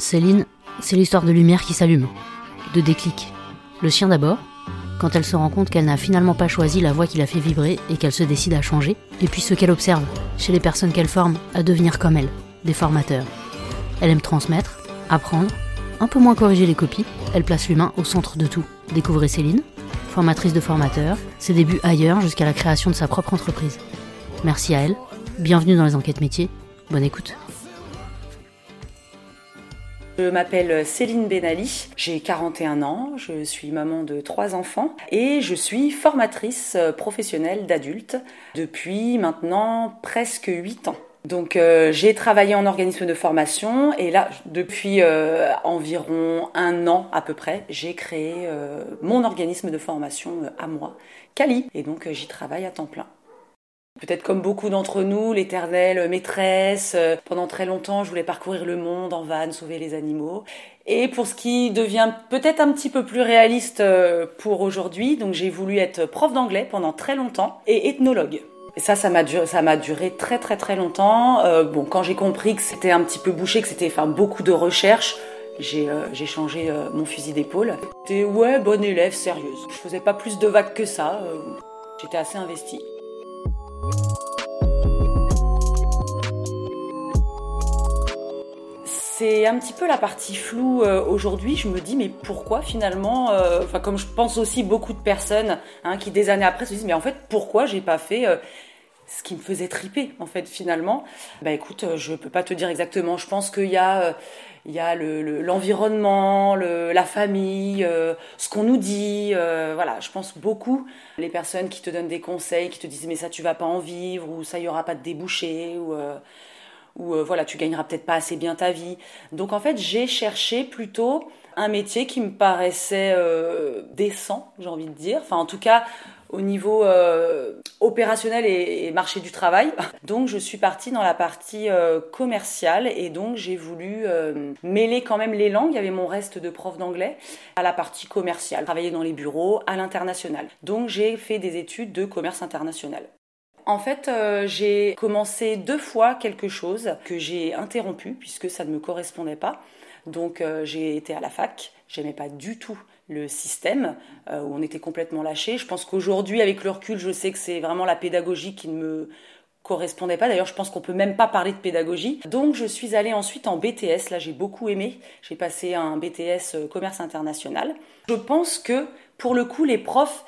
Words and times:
Céline, 0.00 0.46
c'est 0.80 0.96
l'histoire 0.96 1.22
de 1.22 1.30
lumière 1.30 1.62
qui 1.62 1.74
s'allume, 1.74 2.08
de 2.74 2.80
déclic. 2.80 3.32
Le 3.82 3.90
chien 3.90 4.08
d'abord, 4.08 4.38
quand 4.98 5.14
elle 5.14 5.24
se 5.24 5.36
rend 5.36 5.50
compte 5.50 5.70
qu'elle 5.70 5.84
n'a 5.84 5.96
finalement 5.96 6.34
pas 6.34 6.48
choisi 6.48 6.80
la 6.80 6.92
voie 6.92 7.06
qui 7.06 7.18
la 7.18 7.26
fait 7.26 7.38
vibrer 7.38 7.78
et 7.90 7.96
qu'elle 7.96 8.12
se 8.12 8.22
décide 8.22 8.54
à 8.54 8.62
changer, 8.62 8.96
et 9.20 9.28
puis 9.28 9.42
ce 9.42 9.54
qu'elle 9.54 9.70
observe 9.70 10.02
chez 10.38 10.52
les 10.52 10.60
personnes 10.60 10.92
qu'elle 10.92 11.08
forme 11.08 11.36
à 11.54 11.62
devenir 11.62 11.98
comme 11.98 12.16
elle, 12.16 12.30
des 12.64 12.72
formateurs. 12.72 13.26
Elle 14.00 14.10
aime 14.10 14.20
transmettre, 14.20 14.78
apprendre, 15.10 15.50
un 16.00 16.06
peu 16.06 16.18
moins 16.18 16.34
corriger 16.34 16.66
les 16.66 16.74
copies, 16.74 17.04
elle 17.34 17.44
place 17.44 17.68
l'humain 17.68 17.92
au 17.96 18.04
centre 18.04 18.38
de 18.38 18.46
tout. 18.46 18.64
Découvrez 18.94 19.28
Céline, 19.28 19.62
formatrice 20.08 20.54
de 20.54 20.60
formateurs, 20.60 21.18
ses 21.38 21.52
débuts 21.52 21.80
ailleurs 21.82 22.22
jusqu'à 22.22 22.46
la 22.46 22.54
création 22.54 22.90
de 22.90 22.96
sa 22.96 23.06
propre 23.06 23.34
entreprise. 23.34 23.78
Merci 24.44 24.74
à 24.74 24.80
elle, 24.80 24.96
bienvenue 25.38 25.76
dans 25.76 25.84
les 25.84 25.94
enquêtes 25.94 26.22
métiers, 26.22 26.48
bonne 26.90 27.04
écoute. 27.04 27.36
Je 30.20 30.28
m'appelle 30.28 30.84
Céline 30.84 31.28
Benali, 31.28 31.88
j'ai 31.96 32.20
41 32.20 32.82
ans, 32.82 33.12
je 33.16 33.42
suis 33.42 33.70
maman 33.70 34.02
de 34.02 34.20
trois 34.20 34.54
enfants 34.54 34.94
et 35.10 35.40
je 35.40 35.54
suis 35.54 35.90
formatrice 35.90 36.76
professionnelle 36.98 37.64
d'adultes 37.64 38.18
depuis 38.54 39.16
maintenant 39.16 39.94
presque 40.02 40.50
8 40.52 40.88
ans. 40.88 40.96
Donc 41.24 41.56
euh, 41.56 41.90
j'ai 41.90 42.14
travaillé 42.14 42.54
en 42.54 42.66
organisme 42.66 43.06
de 43.06 43.14
formation 43.14 43.94
et 43.94 44.10
là 44.10 44.28
depuis 44.44 45.00
euh, 45.00 45.54
environ 45.64 46.50
un 46.52 46.86
an 46.86 47.08
à 47.12 47.22
peu 47.22 47.32
près 47.32 47.64
j'ai 47.70 47.94
créé 47.94 48.34
euh, 48.40 48.84
mon 49.00 49.24
organisme 49.24 49.70
de 49.70 49.78
formation 49.78 50.52
à 50.58 50.66
moi, 50.66 50.98
Cali, 51.34 51.66
et 51.72 51.82
donc 51.82 52.06
j'y 52.10 52.26
travaille 52.26 52.66
à 52.66 52.70
temps 52.70 52.84
plein. 52.84 53.06
Peut-être 54.00 54.22
comme 54.22 54.40
beaucoup 54.40 54.70
d'entre 54.70 55.02
nous, 55.02 55.32
l'éternelle 55.32 56.08
maîtresse. 56.08 56.96
Pendant 57.26 57.46
très 57.46 57.66
longtemps, 57.66 58.04
je 58.04 58.08
voulais 58.08 58.22
parcourir 58.22 58.64
le 58.64 58.76
monde 58.76 59.12
en 59.12 59.22
van, 59.22 59.52
sauver 59.52 59.78
les 59.78 59.94
animaux. 59.94 60.44
Et 60.86 61.08
pour 61.08 61.26
ce 61.26 61.34
qui 61.34 61.70
devient 61.70 62.12
peut-être 62.30 62.60
un 62.60 62.72
petit 62.72 62.88
peu 62.88 63.04
plus 63.04 63.20
réaliste 63.20 63.82
pour 64.38 64.62
aujourd'hui, 64.62 65.16
donc 65.16 65.34
j'ai 65.34 65.50
voulu 65.50 65.78
être 65.78 66.06
prof 66.06 66.32
d'anglais 66.32 66.66
pendant 66.70 66.92
très 66.92 67.14
longtemps 67.14 67.60
et 67.66 67.88
ethnologue. 67.88 68.40
Et 68.76 68.80
ça, 68.80 68.94
ça 68.94 69.10
m'a 69.10 69.24
duré, 69.24 69.46
ça 69.46 69.62
m'a 69.62 69.76
duré 69.76 70.10
très 70.10 70.38
très 70.38 70.56
très 70.56 70.76
longtemps. 70.76 71.44
Euh, 71.44 71.64
bon, 71.64 71.84
quand 71.84 72.02
j'ai 72.02 72.14
compris 72.14 72.54
que 72.54 72.62
c'était 72.62 72.90
un 72.90 73.02
petit 73.02 73.18
peu 73.18 73.32
bouché, 73.32 73.62
que 73.62 73.68
c'était 73.68 73.86
enfin 73.86 74.06
beaucoup 74.06 74.42
de 74.42 74.52
recherche, 74.52 75.16
j'ai 75.58 75.88
euh, 75.88 76.14
changé 76.26 76.70
euh, 76.70 76.88
mon 76.92 77.04
fusil 77.04 77.32
d'épaule. 77.32 77.76
J'étais 78.06 78.24
ouais, 78.24 78.58
bonne 78.58 78.84
élève, 78.84 79.12
sérieuse. 79.12 79.66
Je 79.68 79.74
faisais 79.74 80.00
pas 80.00 80.14
plus 80.14 80.38
de 80.38 80.46
vagues 80.46 80.72
que 80.74 80.84
ça. 80.84 81.20
J'étais 82.00 82.16
assez 82.16 82.38
investie. 82.38 82.80
C'est 88.84 89.46
un 89.46 89.58
petit 89.58 89.74
peu 89.74 89.86
la 89.86 89.98
partie 89.98 90.34
floue 90.34 90.82
aujourd'hui. 90.82 91.54
Je 91.54 91.68
me 91.68 91.78
dis, 91.80 91.94
mais 91.94 92.08
pourquoi 92.08 92.62
finalement 92.62 93.30
Enfin, 93.62 93.78
comme 93.78 93.98
je 93.98 94.06
pense 94.06 94.38
aussi 94.38 94.62
beaucoup 94.62 94.94
de 94.94 94.98
personnes 94.98 95.58
hein, 95.84 95.98
qui 95.98 96.10
des 96.10 96.30
années 96.30 96.46
après 96.46 96.64
se 96.64 96.72
disent, 96.72 96.86
mais 96.86 96.94
en 96.94 97.02
fait, 97.02 97.16
pourquoi 97.28 97.66
j'ai 97.66 97.82
pas 97.82 97.98
fait 97.98 98.26
ce 99.10 99.24
qui 99.24 99.34
me 99.34 99.40
faisait 99.40 99.68
triper 99.68 100.12
en 100.20 100.26
fait 100.26 100.48
finalement. 100.48 101.04
Bah 101.42 101.50
écoute, 101.50 101.84
euh, 101.84 101.96
je 101.96 102.14
peux 102.14 102.30
pas 102.30 102.44
te 102.44 102.54
dire 102.54 102.68
exactement. 102.68 103.16
Je 103.16 103.26
pense 103.26 103.50
qu'il 103.50 103.66
y 103.66 103.76
a 103.76 104.02
euh, 104.02 104.12
il 104.66 104.72
y 104.72 104.78
a 104.78 104.94
l'environnement, 104.94 106.54
le, 106.54 106.92
la 106.92 107.04
famille, 107.04 107.82
euh, 107.82 108.14
ce 108.36 108.48
qu'on 108.50 108.62
nous 108.62 108.76
dit. 108.76 109.32
voilà, 109.32 109.98
je 110.00 110.10
pense 110.10 110.36
beaucoup 110.36 110.86
les 111.18 111.28
personnes 111.28 111.68
qui 111.68 111.82
te 111.82 111.90
donnent 111.90 112.08
des 112.08 112.20
conseils, 112.20 112.68
qui 112.68 112.78
te 112.78 112.86
disent 112.86 113.06
mais 113.06 113.16
ça 113.16 113.30
tu 113.30 113.42
vas 113.42 113.54
pas 113.54 113.64
en 113.64 113.78
vivre 113.78 114.28
ou 114.28 114.44
ça 114.44 114.58
y 114.58 114.68
aura 114.68 114.84
pas 114.84 114.94
de 114.94 115.02
débouché 115.02 115.76
ou 115.78 115.94
ou 116.96 117.14
voilà 117.24 117.44
tu 117.44 117.56
gagneras 117.56 117.84
peut-être 117.84 118.04
pas 118.04 118.14
assez 118.14 118.36
bien 118.36 118.54
ta 118.54 118.70
vie. 118.70 118.98
Donc 119.32 119.52
en 119.52 119.60
fait 119.60 119.78
j'ai 119.78 120.06
cherché 120.06 120.64
plutôt 120.64 121.30
un 121.56 121.68
métier 121.68 122.06
qui 122.06 122.20
me 122.20 122.30
paraissait 122.30 123.16
décent, 123.92 124.52
j'ai 124.58 124.68
envie 124.68 124.86
de 124.86 124.90
dire. 124.90 125.20
Enfin 125.22 125.36
en 125.36 125.46
tout 125.46 125.58
cas 125.58 125.84
au 126.32 126.40
niveau 126.40 126.84
euh, 126.84 127.60
opérationnel 127.80 128.46
et, 128.46 128.90
marché 128.92 129.20
du 129.20 129.30
travail. 129.30 129.72
Donc 130.04 130.28
je 130.28 130.38
suis 130.38 130.58
partie 130.58 130.90
dans 130.90 131.02
la 131.02 131.14
partie 131.14 131.68
euh, 131.68 132.00
commerciale 132.00 132.86
et 132.86 133.10
donc 133.10 133.36
j'ai 133.36 133.56
voulu 133.56 134.02
euh, 134.04 134.52
mêler 134.62 135.02
quand 135.02 135.18
même 135.18 135.32
les 135.32 135.48
langues. 135.48 135.72
Il 135.72 135.76
y 135.76 135.78
avait 135.78 135.90
mon 135.90 136.06
reste 136.06 136.38
de 136.38 136.50
prof 136.50 136.78
d'anglais 136.78 137.16
à 137.56 137.62
la 137.62 137.72
partie 137.72 138.06
commerciale, 138.06 138.64
travailler 138.64 138.90
dans 138.90 139.02
les 139.02 139.12
bureaux 139.12 139.60
à 139.66 139.76
l'international. 139.76 140.46
Donc 140.62 140.88
j'ai 140.88 141.16
fait 141.16 141.38
des 141.38 141.56
études 141.56 141.92
de 141.92 142.04
commerce 142.04 142.42
international. 142.42 143.02
En 143.66 143.78
fait, 143.78 144.10
j'ai 144.46 144.96
commencé 144.96 145.56
deux 145.56 145.78
fois 145.78 146.14
quelque 146.14 146.48
chose 146.48 146.96
que 147.04 147.18
j'ai 147.18 147.54
interrompu 147.54 148.16
puisque 148.18 148.50
ça 148.50 148.64
ne 148.64 148.70
me 148.70 148.80
correspondait 148.80 149.36
pas. 149.36 149.60
Donc 150.06 150.42
j'ai 150.64 150.96
été 150.96 151.14
à 151.14 151.20
la 151.20 151.28
fac, 151.28 151.72
j'aimais 151.86 152.14
pas 152.14 152.28
du 152.28 152.58
tout 152.58 152.78
le 153.10 153.28
système 153.28 153.96
euh, 154.30 154.40
où 154.42 154.54
on 154.54 154.62
était 154.62 154.78
complètement 154.78 155.22
lâché. 155.22 155.58
Je 155.58 155.66
pense 155.66 155.84
qu'aujourd'hui, 155.84 156.40
avec 156.40 156.64
le 156.64 156.70
recul, 156.70 156.96
je 156.96 157.10
sais 157.10 157.32
que 157.32 157.38
c'est 157.38 157.60
vraiment 157.60 157.84
la 157.84 157.96
pédagogie 157.96 158.54
qui 158.54 158.68
ne 158.68 158.80
me 158.80 159.08
correspondait 159.62 160.16
pas. 160.16 160.28
D'ailleurs, 160.28 160.46
je 160.46 160.54
pense 160.54 160.70
qu'on 160.70 160.80
peut 160.80 160.94
même 160.94 161.16
pas 161.16 161.26
parler 161.26 161.52
de 161.52 161.58
pédagogie. 161.58 162.20
Donc, 162.26 162.54
je 162.54 162.64
suis 162.64 162.94
allée 162.94 163.12
ensuite 163.12 163.46
en 163.46 163.56
BTS. 163.56 164.10
Là, 164.10 164.18
j'ai 164.18 164.32
beaucoup 164.32 164.68
aimé. 164.68 165.00
J'ai 165.22 165.34
passé 165.34 165.74
un 165.74 165.96
BTS 165.96 166.54
euh, 166.54 166.68
commerce 166.68 167.00
international. 167.00 167.74
Je 168.08 168.14
pense 168.14 168.58
que 168.58 168.86
pour 169.18 169.34
le 169.34 169.44
coup, 169.44 169.64
les 169.64 169.76
profs 169.76 170.24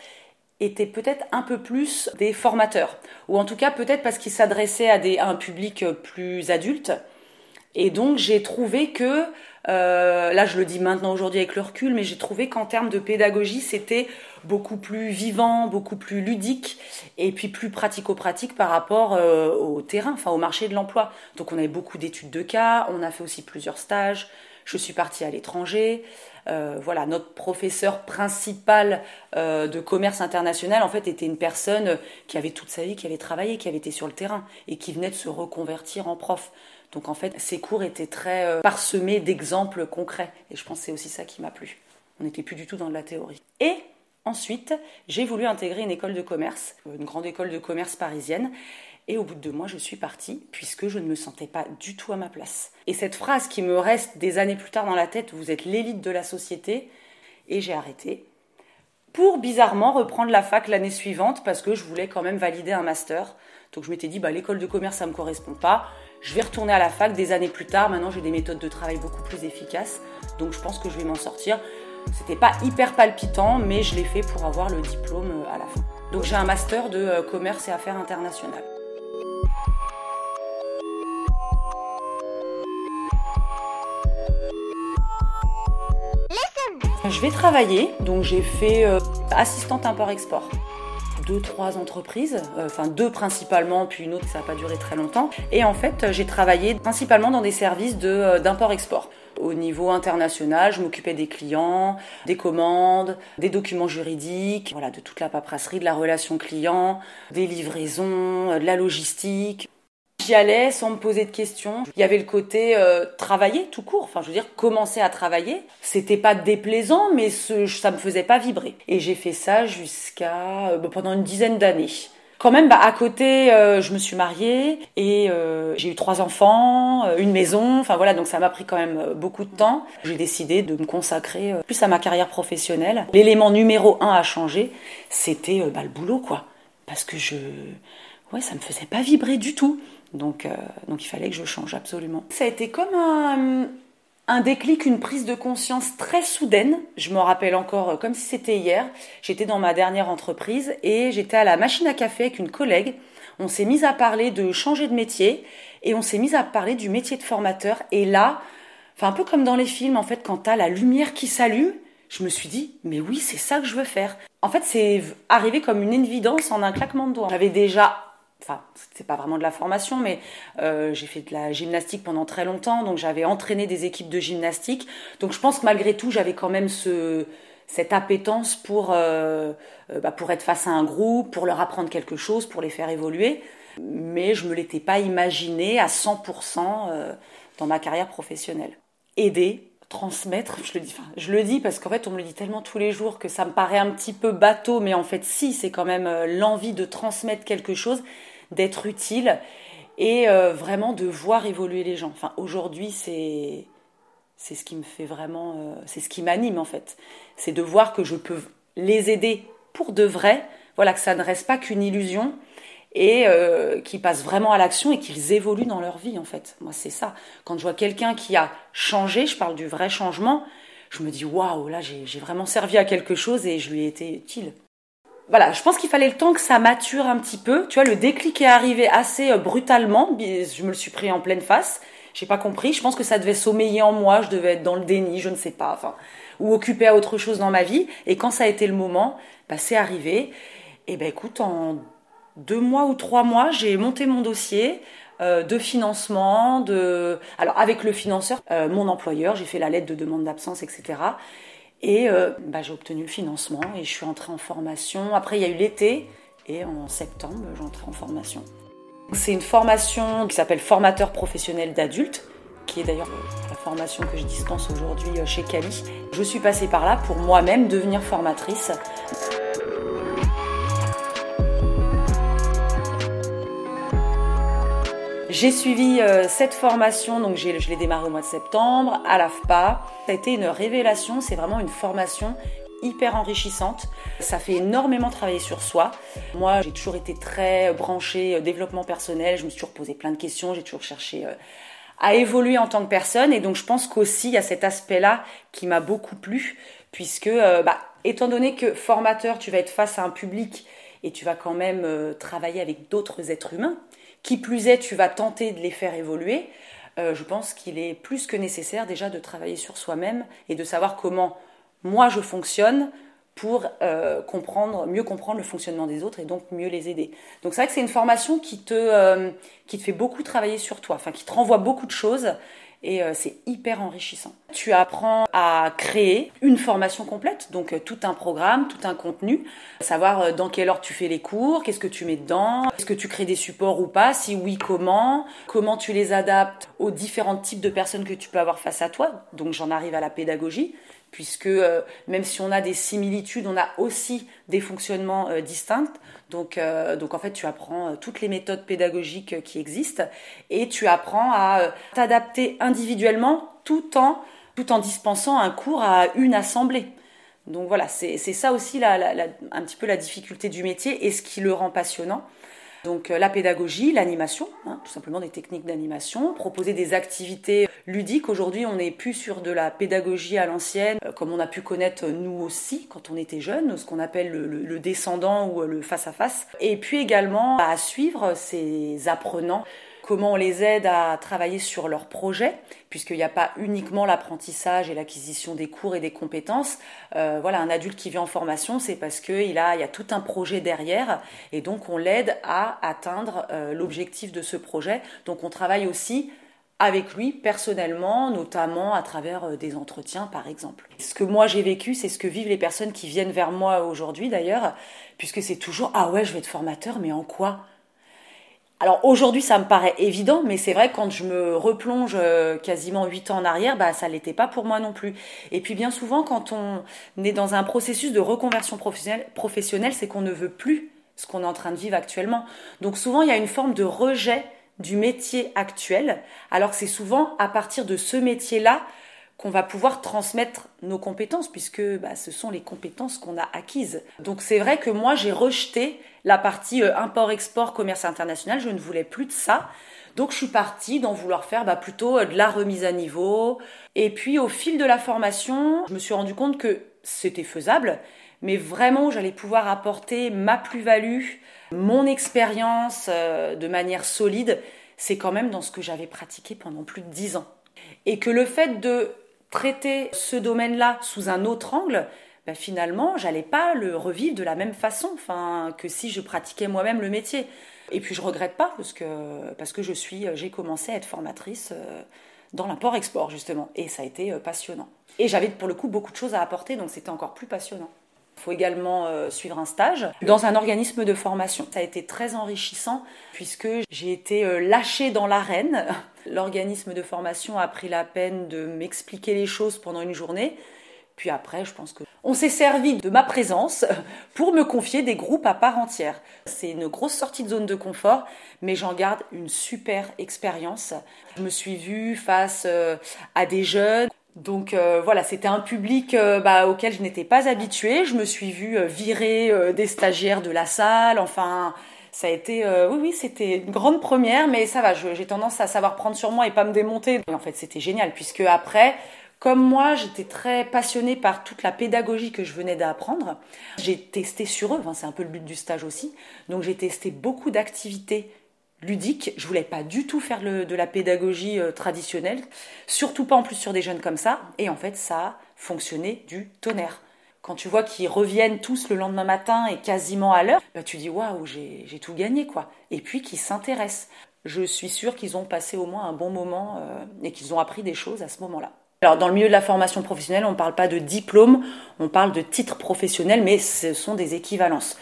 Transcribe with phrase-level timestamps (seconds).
[0.61, 4.91] étaient peut-être un peu plus des formateurs, ou en tout cas peut-être parce qu'ils s'adressaient
[4.91, 6.93] à, à un public plus adulte.
[7.75, 9.25] Et donc, j'ai trouvé que
[9.69, 12.89] euh, là, je le dis maintenant aujourd'hui avec le recul, mais j'ai trouvé qu'en termes
[12.89, 14.09] de pédagogie, c'était
[14.45, 16.79] beaucoup plus vivant, beaucoup plus ludique,
[17.17, 21.13] et puis plus pratico-pratique par rapport euh, au terrain, enfin au marché de l'emploi.
[21.37, 24.29] Donc on avait beaucoup d'études de cas, on a fait aussi plusieurs stages.
[24.65, 26.05] Je suis partie à l'étranger.
[26.49, 29.03] Euh, voilà, notre professeur principal
[29.37, 33.07] euh, de commerce international, en fait, était une personne qui avait toute sa vie, qui
[33.07, 36.17] avait travaillé, qui avait été sur le terrain et qui venait de se reconvertir en
[36.17, 36.51] prof.
[36.93, 40.33] Donc en fait, ces cours étaient très euh, parsemés d'exemples concrets.
[40.51, 41.79] Et je pense que c'est aussi ça qui m'a plu.
[42.21, 43.43] On n'était plus du tout dans de la théorie.
[43.61, 43.75] Et
[44.25, 44.75] ensuite,
[45.09, 48.53] j'ai voulu intégrer une école de commerce, une grande école de commerce parisienne.
[49.09, 51.65] Et au bout de deux mois, je suis partie, puisque je ne me sentais pas
[51.81, 52.71] du tout à ma place.
[52.87, 55.65] Et cette phrase qui me reste des années plus tard dans la tête, vous êtes
[55.65, 56.89] l'élite de la société,
[57.49, 58.25] et j'ai arrêté.
[59.13, 62.83] Pour bizarrement reprendre la fac l'année suivante, parce que je voulais quand même valider un
[62.83, 63.35] master.
[63.73, 65.89] Donc je m'étais dit, bah, l'école de commerce, ça ne me correspond pas.
[66.23, 67.91] Je vais retourner à la fac des années plus tard.
[67.91, 70.01] Maintenant, j'ai des méthodes de travail beaucoup plus efficaces.
[70.39, 71.59] Donc, je pense que je vais m'en sortir.
[72.17, 75.67] C'était pas hyper palpitant, mais je l'ai fait pour avoir le diplôme euh, à la
[75.67, 75.81] fin.
[76.13, 78.63] Donc, j'ai un master de euh, commerce et affaires internationales.
[87.05, 89.01] Je vais travailler, donc j'ai fait euh,
[89.33, 90.49] assistante import-export
[91.27, 94.97] deux, trois entreprises, euh, enfin deux principalement, puis une autre ça n'a pas duré très
[94.97, 95.31] longtemps.
[95.51, 99.11] Et en fait, j'ai travaillé principalement dans des services euh, d'import-export.
[99.41, 101.97] Au niveau international, je m'occupais des clients,
[102.27, 107.47] des commandes, des documents juridiques, voilà, de toute la paperasserie, de la relation client, des
[107.47, 109.69] livraisons, euh, de la logistique.
[110.25, 111.83] J'y allais sans me poser de questions.
[111.97, 114.05] Il y avait le côté euh, travailler tout court.
[114.05, 115.63] Enfin, je veux dire, commencer à travailler.
[115.81, 118.77] C'était pas déplaisant, mais ça me faisait pas vibrer.
[118.89, 121.91] Et j'ai fait ça jusqu'à euh, pendant une dizaine d'années.
[122.39, 125.31] quand même, bah, à côté, euh, je me suis mariée et
[125.77, 127.81] j'ai eu trois enfants, une maison.
[127.81, 129.85] Enfin voilà, donc ça m'a pris quand même beaucoup de temps.
[130.05, 133.07] J'ai décidé de me consacrer plus à ma carrière professionnelle.
[133.13, 134.71] L'élément numéro un à changer,
[135.09, 136.45] c'était bah, le boulot, quoi,
[136.87, 137.37] parce que je,
[138.33, 139.81] ouais, ça me faisait pas vibrer du tout.
[140.15, 140.47] Donc,
[140.89, 142.25] donc il fallait que je change absolument.
[142.29, 143.69] Ça a été comme un,
[144.29, 146.79] un déclic, une prise de conscience très soudaine.
[146.97, 148.87] Je me rappelle encore euh, comme si c'était hier.
[149.21, 152.95] J'étais dans ma dernière entreprise et j'étais à la machine à café avec une collègue.
[153.39, 155.45] On s'est mis à parler de changer de métier
[155.83, 157.83] et on s'est mis à parler du métier de formateur.
[157.91, 158.41] Et là,
[158.97, 161.73] enfin un peu comme dans les films, en fait, quand t'as la lumière qui s'allume,
[162.09, 164.19] je me suis dit, mais oui, c'est ça que je veux faire.
[164.43, 167.29] En fait, c'est arrivé comme une évidence en un claquement de doigts.
[167.31, 168.12] J'avais déjà
[168.43, 168.61] enfin,
[168.95, 170.19] c'est pas vraiment de la formation, mais
[170.59, 174.21] euh, j'ai fait de la gymnastique pendant très longtemps, donc j'avais entraîné des équipes de
[174.21, 174.87] gymnastique.
[175.21, 177.27] Donc je pense que malgré tout, j'avais quand même ce,
[177.67, 179.53] cette appétence pour, euh,
[179.91, 182.71] euh, bah, pour être face à un groupe, pour leur apprendre quelque chose, pour les
[182.71, 183.43] faire évoluer.
[183.81, 187.17] Mais je me l'étais pas imaginé à 100%
[187.57, 188.77] dans ma carrière professionnelle.
[189.17, 192.35] Aider, transmettre, je le dis, je le dis parce qu'en fait on me le dit
[192.35, 195.25] tellement tous les jours que ça me paraît un petit peu bateau, mais en fait
[195.25, 196.07] si, c'est quand même
[196.39, 198.03] l'envie de transmettre quelque chose
[198.53, 199.39] d'être utile
[199.99, 202.11] et euh, vraiment de voir évoluer les gens.
[202.15, 203.67] Enfin, aujourd'hui, c'est
[204.37, 206.97] c'est ce qui me fait vraiment, euh, c'est ce qui m'anime en fait.
[207.37, 208.43] C'est de voir que je peux
[208.77, 210.45] les aider pour de vrai.
[210.77, 212.35] Voilà, que ça ne reste pas qu'une illusion
[212.95, 216.57] et euh, qu'ils passent vraiment à l'action et qu'ils évoluent dans leur vie en fait.
[216.61, 217.15] Moi, c'est ça.
[217.45, 220.45] Quand je vois quelqu'un qui a changé, je parle du vrai changement,
[220.91, 223.87] je me dis waouh, là j'ai vraiment servi à quelque chose et je lui ai
[223.87, 224.53] été utile
[225.33, 227.67] voilà, je pense qu'il fallait le temps que ça mature un petit peu.
[227.69, 230.15] Tu vois, le déclic est arrivé assez euh, brutalement.
[230.21, 231.81] Je me le suis pris en pleine face.
[232.13, 232.75] J'ai pas compris.
[232.75, 234.21] Je pense que ça devait sommeiller en moi.
[234.21, 235.73] Je devais être dans le déni, je ne sais pas.
[235.73, 235.95] Enfin,
[236.39, 237.87] ou occupé à autre chose dans ma vie.
[238.07, 239.17] Et quand ça a été le moment,
[239.49, 240.33] bah, c'est arrivé.
[240.87, 241.79] Et ben écoute, en
[242.37, 244.83] deux mois ou trois mois, j'ai monté mon dossier
[245.23, 249.87] euh, de financement, de alors avec le financeur, euh, mon employeur, j'ai fait la lettre
[249.87, 250.95] de demande d'absence, etc.
[251.83, 255.15] Et euh, bah, j'ai obtenu le financement et je suis entrée en formation.
[255.15, 256.09] Après, il y a eu l'été
[256.47, 258.45] et en septembre, j'entrais en formation.
[259.13, 262.25] C'est une formation qui s'appelle formateur professionnel d'adultes,
[262.67, 263.09] qui est d'ailleurs
[263.49, 265.83] la formation que je dispense aujourd'hui euh, chez Cali.
[266.13, 268.71] Je suis passée par là pour moi-même devenir formatrice.
[275.43, 279.83] J'ai suivi euh, cette formation, donc je l'ai démarré au mois de septembre à l'AFPA.
[280.07, 282.37] Ça a été une révélation, c'est vraiment une formation
[282.81, 283.89] hyper enrichissante.
[284.21, 285.91] Ça fait énormément travailler sur soi.
[286.35, 289.37] Moi, j'ai toujours été très branchée euh, développement personnel.
[289.37, 290.55] Je me suis toujours posé plein de questions.
[290.55, 291.33] J'ai toujours cherché euh,
[291.99, 293.33] à évoluer en tant que personne.
[293.33, 296.57] Et donc, je pense qu'aussi, il y a cet aspect-là qui m'a beaucoup plu,
[296.93, 300.67] puisque, bah, étant donné que formateur, tu vas être face à un public
[301.03, 303.77] et tu vas quand même travailler avec d'autres êtres humains.
[304.23, 306.49] Qui plus est, tu vas tenter de les faire évoluer.
[306.99, 310.65] Euh, je pense qu'il est plus que nécessaire déjà de travailler sur soi-même et de
[310.65, 311.39] savoir comment
[311.83, 312.91] moi je fonctionne
[313.35, 314.21] pour euh,
[314.87, 317.11] mieux comprendre le fonctionnement des autres et donc mieux les aider.
[317.43, 319.31] Donc c'est vrai que c'est une formation qui te, euh,
[319.67, 322.35] qui te fait beaucoup travailler sur toi, enfin qui te renvoie beaucoup de choses
[322.83, 324.35] et euh, c'est hyper enrichissant.
[324.53, 329.45] Tu apprends à créer une formation complète, donc euh, tout un programme, tout un contenu,
[329.81, 332.87] savoir euh, dans quelle heure tu fais les cours, qu'est-ce que tu mets dedans, est-ce
[332.87, 336.91] que tu crées des supports ou pas, si oui comment, comment tu les adaptes aux
[336.91, 339.25] différents types de personnes que tu peux avoir face à toi.
[339.33, 340.75] Donc j'en arrive à la pédagogie
[341.13, 345.93] puisque euh, même si on a des similitudes, on a aussi des fonctionnements euh, distincts.
[346.31, 350.05] Donc, euh, donc en fait, tu apprends toutes les méthodes pédagogiques qui existent
[350.51, 354.23] et tu apprends à t'adapter individuellement tout en,
[354.57, 356.87] tout en dispensant un cours à une assemblée.
[357.47, 361.23] Donc voilà, c'est ça aussi la, un petit peu la difficulté du métier et ce
[361.23, 362.23] qui le rend passionnant.
[362.85, 368.29] Donc la pédagogie, l'animation, hein, tout simplement des techniques d'animation, proposer des activités ludique.
[368.29, 371.63] Aujourd'hui, on n'est plus sur de la pédagogie à l'ancienne, euh, comme on a pu
[371.63, 376.47] connaître nous aussi quand on était jeunes, ce qu'on appelle le, descendant ou le face-à-face.
[376.61, 379.65] Et puis également à suivre ces apprenants
[380.03, 382.55] comment on les aide à travailler sur leurs projets,
[382.91, 386.79] puisqu'il n'y a pas uniquement l'apprentissage et l'acquisition des cours et des compétences.
[387.17, 389.89] Euh, voilà, un adulte qui vient en formation, c'est parce qu'il a, il y a
[389.89, 391.23] tout un projet derrière,
[391.53, 395.01] et donc on l'aide à atteindre euh, l'objectif de ce projet.
[395.25, 396.31] Donc on travaille aussi
[396.83, 400.89] avec lui personnellement, notamment à travers euh, des entretiens par exemple.
[400.99, 403.85] Ce que moi j'ai vécu, c'est ce que vivent les personnes qui viennent vers moi
[403.85, 404.75] aujourd'hui d'ailleurs,
[405.17, 407.61] puisque c'est toujours ah ouais je vais être formateur, mais en quoi?
[408.81, 413.07] Alors aujourd'hui, ça me paraît évident, mais c'est vrai quand je me replonge euh, quasiment
[413.07, 415.15] huit ans en arrière, bah ça l'était pas pour moi non plus.
[415.53, 416.83] Et puis bien souvent, quand on
[417.23, 421.43] est dans un processus de reconversion professionnelle, professionnelle c'est qu'on ne veut plus ce qu'on
[421.43, 422.45] est en train de vivre actuellement.
[422.81, 424.45] Donc souvent, il y a une forme de rejet
[424.79, 428.83] du métier actuel, alors que c'est souvent à partir de ce métier-là
[429.37, 434.03] qu'on va pouvoir transmettre nos compétences, puisque bah, ce sont les compétences qu'on a acquises.
[434.21, 438.79] Donc c'est vrai que moi, j'ai rejeté la partie euh, import-export, commerce international, je ne
[438.79, 439.69] voulais plus de ça.
[440.15, 443.59] Donc je suis partie d'en vouloir faire bah, plutôt euh, de la remise à niveau.
[443.97, 447.99] Et puis au fil de la formation, je me suis rendu compte que c'était faisable,
[448.43, 451.25] mais vraiment j'allais pouvoir apporter ma plus-value,
[451.71, 454.61] mon expérience euh, de manière solide,
[454.97, 457.47] c'est quand même dans ce que j'avais pratiqué pendant plus de dix ans.
[458.07, 459.11] Et que le fait de
[459.51, 462.07] traiter ce domaine-là sous un autre angle,
[462.47, 466.67] ben finalement, j'allais pas le revivre de la même façon enfin, que si je pratiquais
[466.67, 467.47] moi-même le métier.
[467.93, 471.05] Et puis je regrette pas parce que, parce que je suis, j'ai commencé à être
[471.05, 472.03] formatrice euh,
[472.53, 473.71] dans l'import-export justement.
[473.77, 474.89] Et ça a été euh, passionnant.
[475.19, 477.91] Et j'avais pour le coup beaucoup de choses à apporter, donc c'était encore plus passionnant.
[478.37, 481.67] Il faut également euh, suivre un stage dans un organisme de formation.
[481.71, 485.87] Ça a été très enrichissant puisque j'ai été euh, lâchée dans l'arène.
[486.27, 490.57] L'organisme de formation a pris la peine de m'expliquer les choses pendant une journée.
[491.17, 493.85] Puis après, je pense que on s'est servi de ma présence
[494.35, 496.21] pour me confier des groupes à part entière.
[496.47, 498.25] C'est une grosse sortie de zone de confort,
[498.61, 500.95] mais j'en garde une super expérience.
[501.37, 502.97] Je me suis vue face euh,
[503.35, 507.49] à des jeunes donc euh, voilà, c'était un public euh, bah, auquel je n'étais pas
[507.49, 508.05] habituée.
[508.07, 511.19] Je me suis vue euh, virer des stagiaires de la salle.
[511.19, 511.75] Enfin,
[512.13, 514.95] ça a été, oui, oui, c'était une grande première, mais ça va.
[514.95, 517.21] J'ai tendance à savoir prendre sur moi et pas me démonter.
[517.29, 518.95] Et en fait, c'était génial puisque après,
[519.39, 523.37] comme moi, j'étais très passionnée par toute la pédagogie que je venais d'apprendre.
[523.79, 524.83] J'ai testé sur eux.
[524.95, 526.15] C'est un peu le but du stage aussi.
[526.49, 528.31] Donc j'ai testé beaucoup d'activités
[528.83, 529.33] ludique.
[529.37, 532.43] Je voulais pas du tout faire de la pédagogie euh, traditionnelle,
[532.87, 534.41] surtout pas en plus sur des jeunes comme ça.
[534.59, 537.01] Et en fait, ça a fonctionné du tonnerre.
[537.41, 540.97] Quand tu vois qu'ils reviennent tous le lendemain matin et quasiment à l'heure, bah tu
[540.97, 542.71] dis waouh, j'ai tout gagné quoi.
[542.93, 544.09] Et puis qu'ils s'intéressent.
[544.45, 547.59] Je suis sûre qu'ils ont passé au moins un bon moment euh, et qu'ils ont
[547.59, 548.73] appris des choses à ce moment-là.
[549.03, 551.65] Alors dans le milieu de la formation professionnelle, on ne parle pas de diplôme,
[551.99, 554.97] on parle de titre professionnel, mais ce sont des équivalences.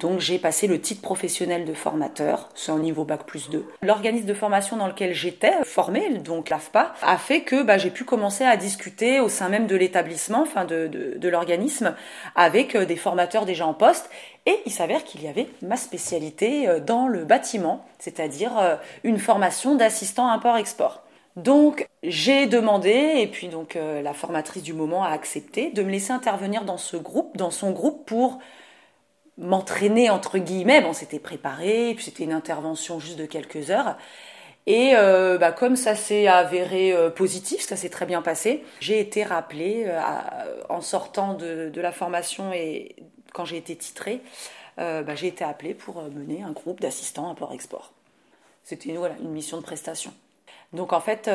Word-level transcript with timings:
Donc 0.00 0.20
j'ai 0.20 0.38
passé 0.38 0.66
le 0.66 0.80
titre 0.80 1.02
professionnel 1.02 1.64
de 1.64 1.72
formateur, 1.72 2.48
c'est 2.54 2.72
un 2.72 2.78
niveau 2.78 3.04
bac 3.04 3.24
plus 3.24 3.48
2. 3.50 3.64
L'organisme 3.82 4.26
de 4.26 4.34
formation 4.34 4.76
dans 4.76 4.86
lequel 4.86 5.14
j'étais 5.14 5.52
formé, 5.64 6.18
donc 6.18 6.50
l'AFPA, 6.50 6.94
a 7.02 7.16
fait 7.16 7.42
que 7.42 7.62
bah, 7.62 7.78
j'ai 7.78 7.90
pu 7.90 8.04
commencer 8.04 8.44
à 8.44 8.56
discuter 8.56 9.20
au 9.20 9.28
sein 9.28 9.48
même 9.48 9.66
de 9.66 9.76
l'établissement, 9.76 10.42
enfin 10.42 10.64
de, 10.64 10.88
de, 10.88 11.28
l'organisme, 11.28 11.94
avec 12.34 12.74
euh, 12.74 12.84
des 12.84 12.96
formateurs 12.96 13.44
déjà 13.44 13.66
en 13.66 13.74
poste. 13.74 14.10
Et 14.46 14.58
il 14.66 14.72
s'avère 14.72 15.04
qu'il 15.04 15.22
y 15.22 15.28
avait 15.28 15.48
ma 15.62 15.76
spécialité 15.76 16.68
euh, 16.68 16.80
dans 16.80 17.06
le 17.06 17.24
bâtiment, 17.24 17.86
c'est-à-dire 17.98 18.58
euh, 18.58 18.76
une 19.04 19.18
formation 19.18 19.74
d'assistant 19.74 20.28
import-export. 20.28 21.02
Donc 21.36 21.88
j'ai 22.02 22.46
demandé, 22.46 23.14
et 23.16 23.26
puis 23.26 23.48
donc 23.48 23.76
la 23.76 24.14
formatrice 24.14 24.62
du 24.62 24.72
moment 24.72 25.02
a 25.02 25.08
accepté, 25.08 25.70
de 25.70 25.82
me 25.82 25.90
laisser 25.90 26.12
intervenir 26.12 26.64
dans 26.64 26.76
ce 26.76 26.96
groupe, 26.96 27.36
dans 27.36 27.50
son 27.50 27.72
groupe, 27.72 28.06
pour 28.06 28.38
m'entraîner 29.38 30.10
entre 30.10 30.38
guillemets. 30.38 30.80
Bon, 30.80 30.92
c'était 30.92 31.18
préparé, 31.18 31.92
puis 31.94 32.04
c'était 32.04 32.24
une 32.24 32.32
intervention 32.32 33.00
juste 33.00 33.18
de 33.18 33.26
quelques 33.26 33.70
heures. 33.70 33.96
Et 34.66 34.92
euh, 34.94 35.36
bah, 35.36 35.52
comme 35.52 35.76
ça 35.76 35.94
s'est 35.94 36.26
avéré 36.26 36.92
euh, 36.92 37.10
positif, 37.10 37.60
ça 37.60 37.76
s'est 37.76 37.90
très 37.90 38.06
bien 38.06 38.22
passé, 38.22 38.64
j'ai 38.80 38.98
été 38.98 39.22
rappelée 39.22 39.84
euh, 39.86 40.00
en 40.70 40.80
sortant 40.80 41.34
de, 41.34 41.70
la 41.74 41.92
formation 41.92 42.52
et 42.52 42.96
quand 43.34 43.44
j'ai 43.44 43.58
été 43.58 43.76
titrée, 43.76 44.20
bah, 44.78 45.14
j'ai 45.14 45.26
été 45.28 45.44
appelée 45.44 45.74
pour 45.74 46.02
mener 46.02 46.42
un 46.42 46.52
groupe 46.52 46.80
d'assistants 46.80 47.30
import-export. 47.30 47.92
C'était 48.62 48.92
voilà, 48.92 49.16
une 49.22 49.30
mission 49.30 49.58
de 49.58 49.62
prestation. 49.62 50.12
Donc 50.72 50.92
en 50.92 51.00
fait, 51.00 51.30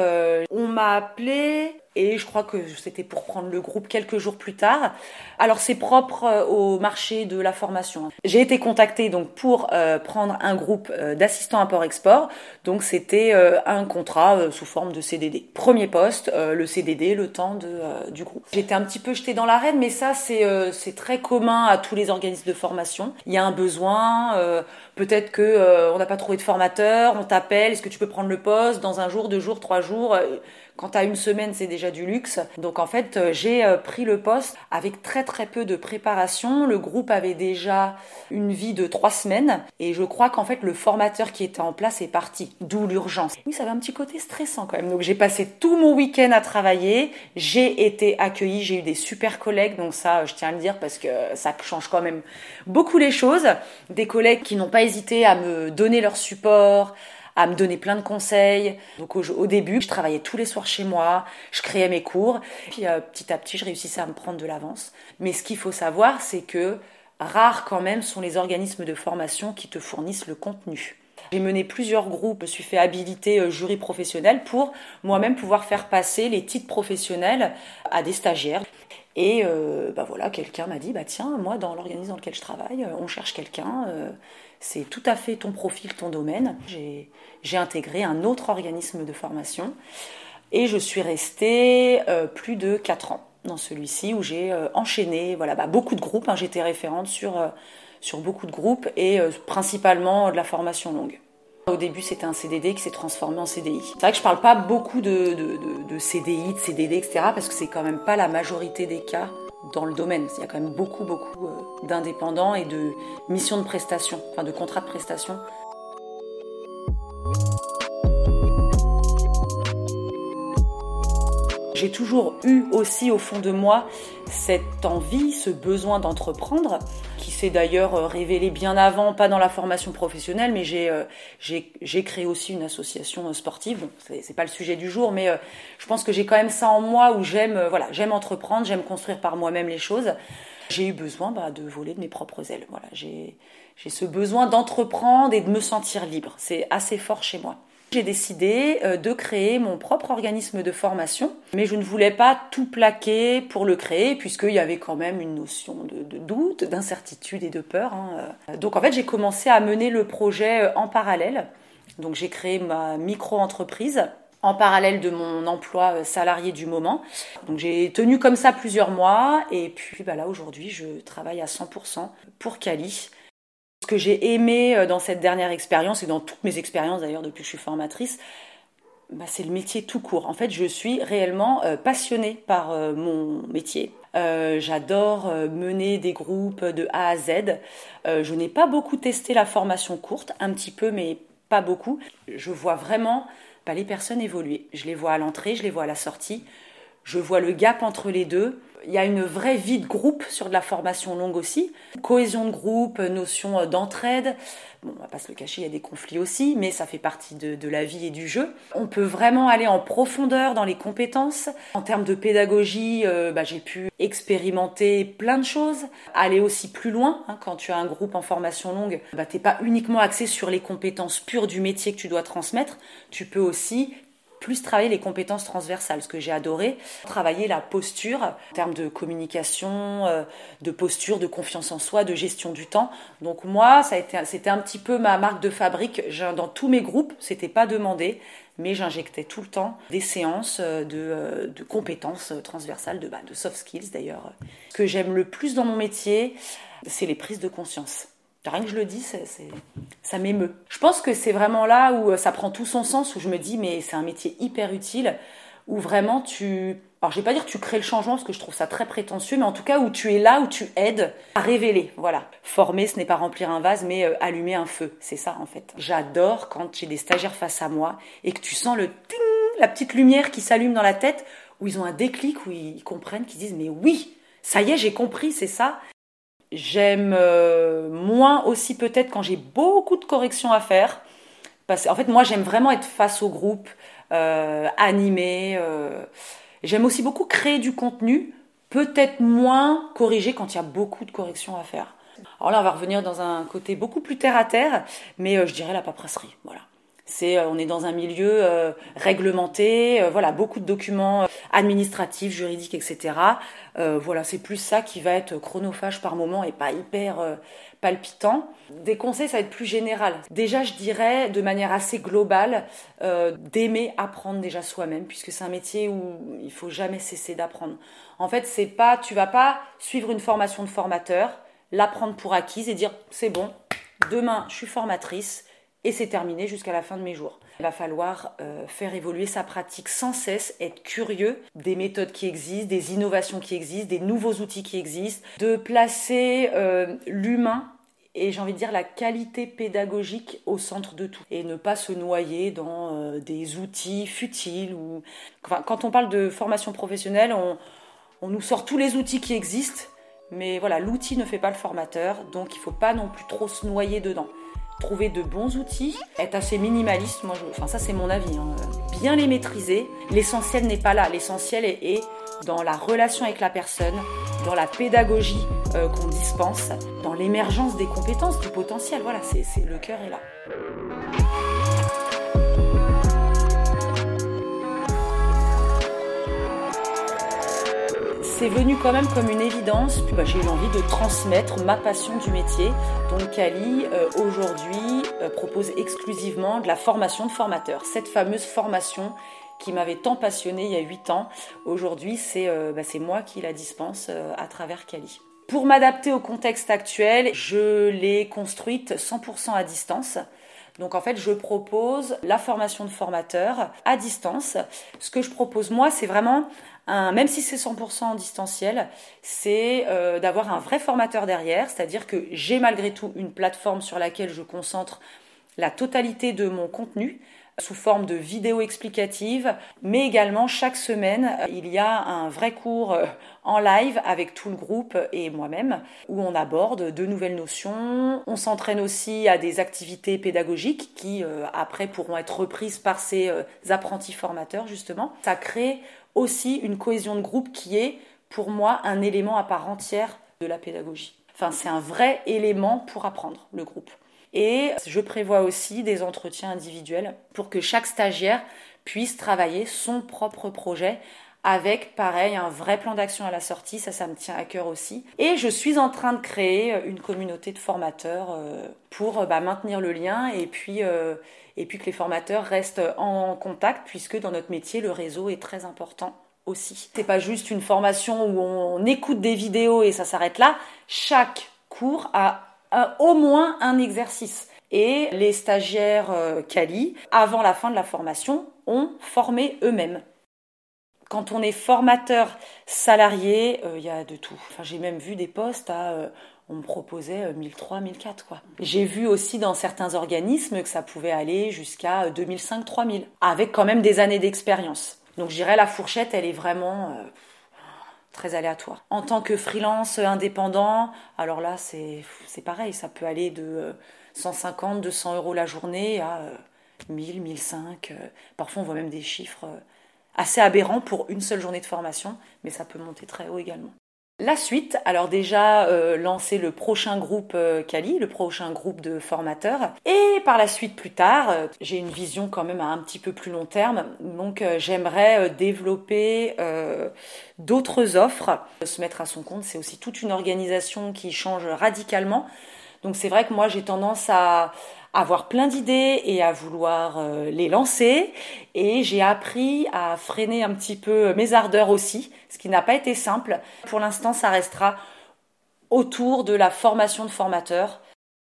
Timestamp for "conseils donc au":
58.02-59.48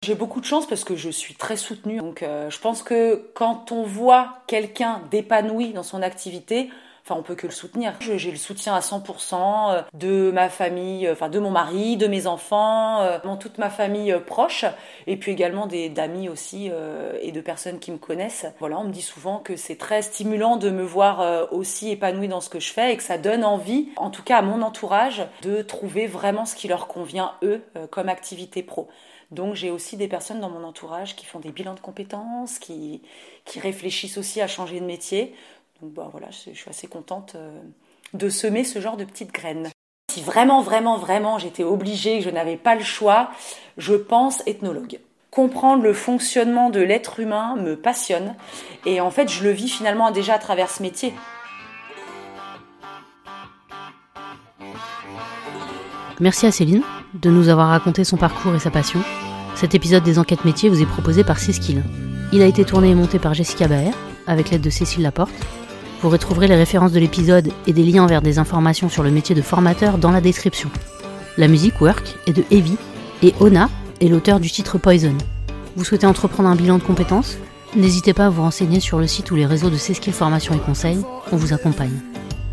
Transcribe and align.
J'ai 0.04 0.14
beaucoup 0.14 0.40
de 0.40 0.44
chance 0.44 0.66
parce 0.66 0.84
que 0.84 0.96
je 0.96 1.10
suis 1.10 1.34
très 1.34 1.56
soutenue. 1.56 1.98
Donc 1.98 2.22
euh, 2.22 2.50
je 2.50 2.58
pense 2.58 2.82
que 2.82 3.30
quand 3.34 3.72
on 3.72 3.84
voit 3.84 4.42
quelqu'un 4.46 5.00
d'épanoui 5.10 5.72
dans 5.72 5.84
son 5.84 6.02
activité, 6.02 6.70
Enfin, 7.04 7.16
on 7.18 7.22
peut 7.22 7.34
que 7.34 7.48
le 7.48 7.52
soutenir. 7.52 7.94
J'ai 8.00 8.30
le 8.30 8.36
soutien 8.36 8.76
à 8.76 8.80
100% 8.80 9.72
euh, 9.72 9.82
de 9.92 10.30
ma 10.30 10.48
famille, 10.48 11.08
euh, 11.08 11.12
enfin 11.12 11.28
de 11.28 11.40
mon 11.40 11.50
mari, 11.50 11.96
de 11.96 12.06
mes 12.06 12.28
enfants, 12.28 13.00
euh, 13.00 13.18
toute 13.40 13.58
ma 13.58 13.70
famille 13.70 14.14
proche, 14.24 14.64
et 15.08 15.16
puis 15.16 15.32
également 15.32 15.66
des 15.66 15.88
d'amis 15.88 16.28
aussi 16.28 16.70
et 17.22 17.32
de 17.32 17.40
personnes 17.40 17.78
qui 17.78 17.90
me 17.90 17.96
connaissent. 17.96 18.46
Voilà, 18.60 18.78
on 18.78 18.84
me 18.84 18.92
dit 18.92 19.02
souvent 19.02 19.38
que 19.38 19.56
c'est 19.56 19.76
très 19.76 20.02
stimulant 20.02 20.56
de 20.56 20.70
me 20.70 20.82
voir 20.82 21.50
aussi 21.50 21.90
épanouie 21.90 22.28
dans 22.28 22.40
ce 22.40 22.50
que 22.50 22.60
je 22.60 22.72
fais 22.72 22.92
et 22.92 22.96
que 22.96 23.02
ça 23.02 23.18
donne 23.18 23.42
envie, 23.42 23.88
en 23.96 24.10
tout 24.10 24.22
cas 24.22 24.38
à 24.38 24.42
mon 24.42 24.62
entourage, 24.62 25.26
de 25.42 25.62
trouver 25.62 26.06
vraiment 26.06 26.44
ce 26.44 26.54
qui 26.54 26.68
leur 26.68 26.86
convient 26.86 27.32
eux 27.42 27.62
comme 27.90 28.08
activité 28.10 28.62
pro. 28.62 28.88
Donc 29.32 29.54
j'ai 29.54 29.70
aussi 29.70 29.96
des 29.96 30.08
personnes 30.08 30.40
dans 30.40 30.50
mon 30.50 30.62
entourage 30.62 31.16
qui 31.16 31.24
font 31.24 31.40
des 31.40 31.50
bilans 31.50 31.74
de 31.74 31.80
compétences, 31.80 32.58
qui, 32.58 33.00
qui 33.46 33.60
réfléchissent 33.60 34.18
aussi 34.18 34.42
à 34.42 34.46
changer 34.46 34.78
de 34.78 34.84
métier. 34.84 35.34
Donc 35.82 35.94
bah, 35.94 36.08
voilà, 36.12 36.28
je, 36.30 36.54
suis 36.54 36.70
assez 36.70 36.86
contente 36.86 37.32
euh, 37.34 37.60
de 38.14 38.28
semer 38.28 38.62
ce 38.62 38.80
genre 38.80 38.96
de 38.96 39.04
petites 39.04 39.32
graines. 39.32 39.68
Si 40.12 40.22
vraiment, 40.22 40.62
vraiment, 40.62 40.96
vraiment 40.96 41.38
j'étais 41.38 41.64
obligée, 41.64 42.18
que 42.18 42.24
je 42.24 42.30
n'avais 42.30 42.56
pas 42.56 42.76
le 42.76 42.84
choix, 42.84 43.30
je 43.78 43.94
pense 43.94 44.46
ethnologue. 44.46 45.00
Comprendre 45.32 45.82
le 45.82 45.92
fonctionnement 45.92 46.70
de 46.70 46.80
l'être 46.80 47.18
humain 47.18 47.56
me 47.56 47.74
passionne 47.74 48.36
et 48.86 49.00
en 49.00 49.10
fait 49.10 49.28
je 49.28 49.42
le 49.42 49.50
vis 49.50 49.68
finalement 49.68 50.12
déjà 50.12 50.34
à 50.34 50.38
travers 50.38 50.70
ce 50.70 50.82
métier. 50.82 51.12
Merci 56.20 56.46
à 56.46 56.52
Céline 56.52 56.82
de 57.14 57.30
nous 57.30 57.48
avoir 57.48 57.70
raconté 57.70 58.04
son 58.04 58.18
parcours 58.18 58.54
et 58.54 58.60
sa 58.60 58.70
passion. 58.70 59.00
Cet 59.56 59.74
épisode 59.74 60.04
des 60.04 60.20
enquêtes 60.20 60.44
métiers 60.44 60.68
vous 60.68 60.80
est 60.80 60.86
proposé 60.86 61.24
par 61.24 61.40
Céskill. 61.40 61.82
Il 62.32 62.40
a 62.42 62.46
été 62.46 62.64
tourné 62.64 62.90
et 62.90 62.94
monté 62.94 63.18
par 63.18 63.34
Jessica 63.34 63.66
Baer 63.66 63.90
avec 64.28 64.50
l'aide 64.50 64.62
de 64.62 64.70
Cécile 64.70 65.02
Laporte 65.02 65.32
vous 66.02 66.10
retrouverez 66.10 66.48
les 66.48 66.56
références 66.56 66.90
de 66.90 66.98
l'épisode 66.98 67.50
et 67.68 67.72
des 67.72 67.84
liens 67.84 68.08
vers 68.08 68.22
des 68.22 68.40
informations 68.40 68.88
sur 68.88 69.04
le 69.04 69.12
métier 69.12 69.36
de 69.36 69.42
formateur 69.42 69.98
dans 69.98 70.10
la 70.10 70.20
description. 70.20 70.68
La 71.38 71.46
musique 71.46 71.80
Work 71.80 72.16
est 72.26 72.32
de 72.32 72.42
Heavy 72.50 72.76
et 73.22 73.34
Ona 73.38 73.70
est 74.00 74.08
l'auteur 74.08 74.40
du 74.40 74.50
titre 74.50 74.78
Poison. 74.78 75.16
Vous 75.76 75.84
souhaitez 75.84 76.06
entreprendre 76.06 76.48
un 76.48 76.56
bilan 76.56 76.78
de 76.78 76.82
compétences? 76.82 77.36
N'hésitez 77.76 78.14
pas 78.14 78.26
à 78.26 78.30
vous 78.30 78.42
renseigner 78.42 78.80
sur 78.80 78.98
le 78.98 79.06
site 79.06 79.30
ou 79.30 79.36
les 79.36 79.46
réseaux 79.46 79.70
de 79.70 79.76
Ceskills 79.76 80.12
Formation 80.12 80.54
et 80.54 80.58
Conseil, 80.58 80.98
on 81.30 81.36
vous 81.36 81.54
accompagne. 81.54 82.00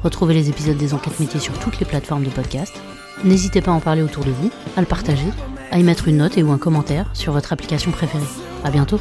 Retrouvez 0.04 0.36
les 0.36 0.50
épisodes 0.50 0.78
des 0.78 0.94
enquêtes 0.94 1.20
métiers 1.20 1.40
sur 1.40 1.58
toutes 1.58 1.80
les 1.80 1.86
plateformes 1.88 2.24
de 2.24 2.30
podcast. 2.30 2.80
N'hésitez 3.24 3.62
pas 3.62 3.72
à 3.72 3.74
en 3.74 3.80
parler 3.80 4.04
autour 4.04 4.24
de 4.24 4.32
vous, 4.32 4.52
à 4.78 4.82
le 4.82 4.88
partager, 4.88 5.28
à 5.72 5.80
y 5.80 5.84
mettre 5.84 6.08
une 6.08 6.18
note 6.18 6.38
et 6.38 6.44
ou 6.44 6.52
un 6.52 6.60
commentaire 6.60 7.10
sur 7.14 7.34
votre 7.34 7.52
application 7.52 7.90
préférée. 7.92 8.24
À 8.64 8.70
bientôt 8.70 9.00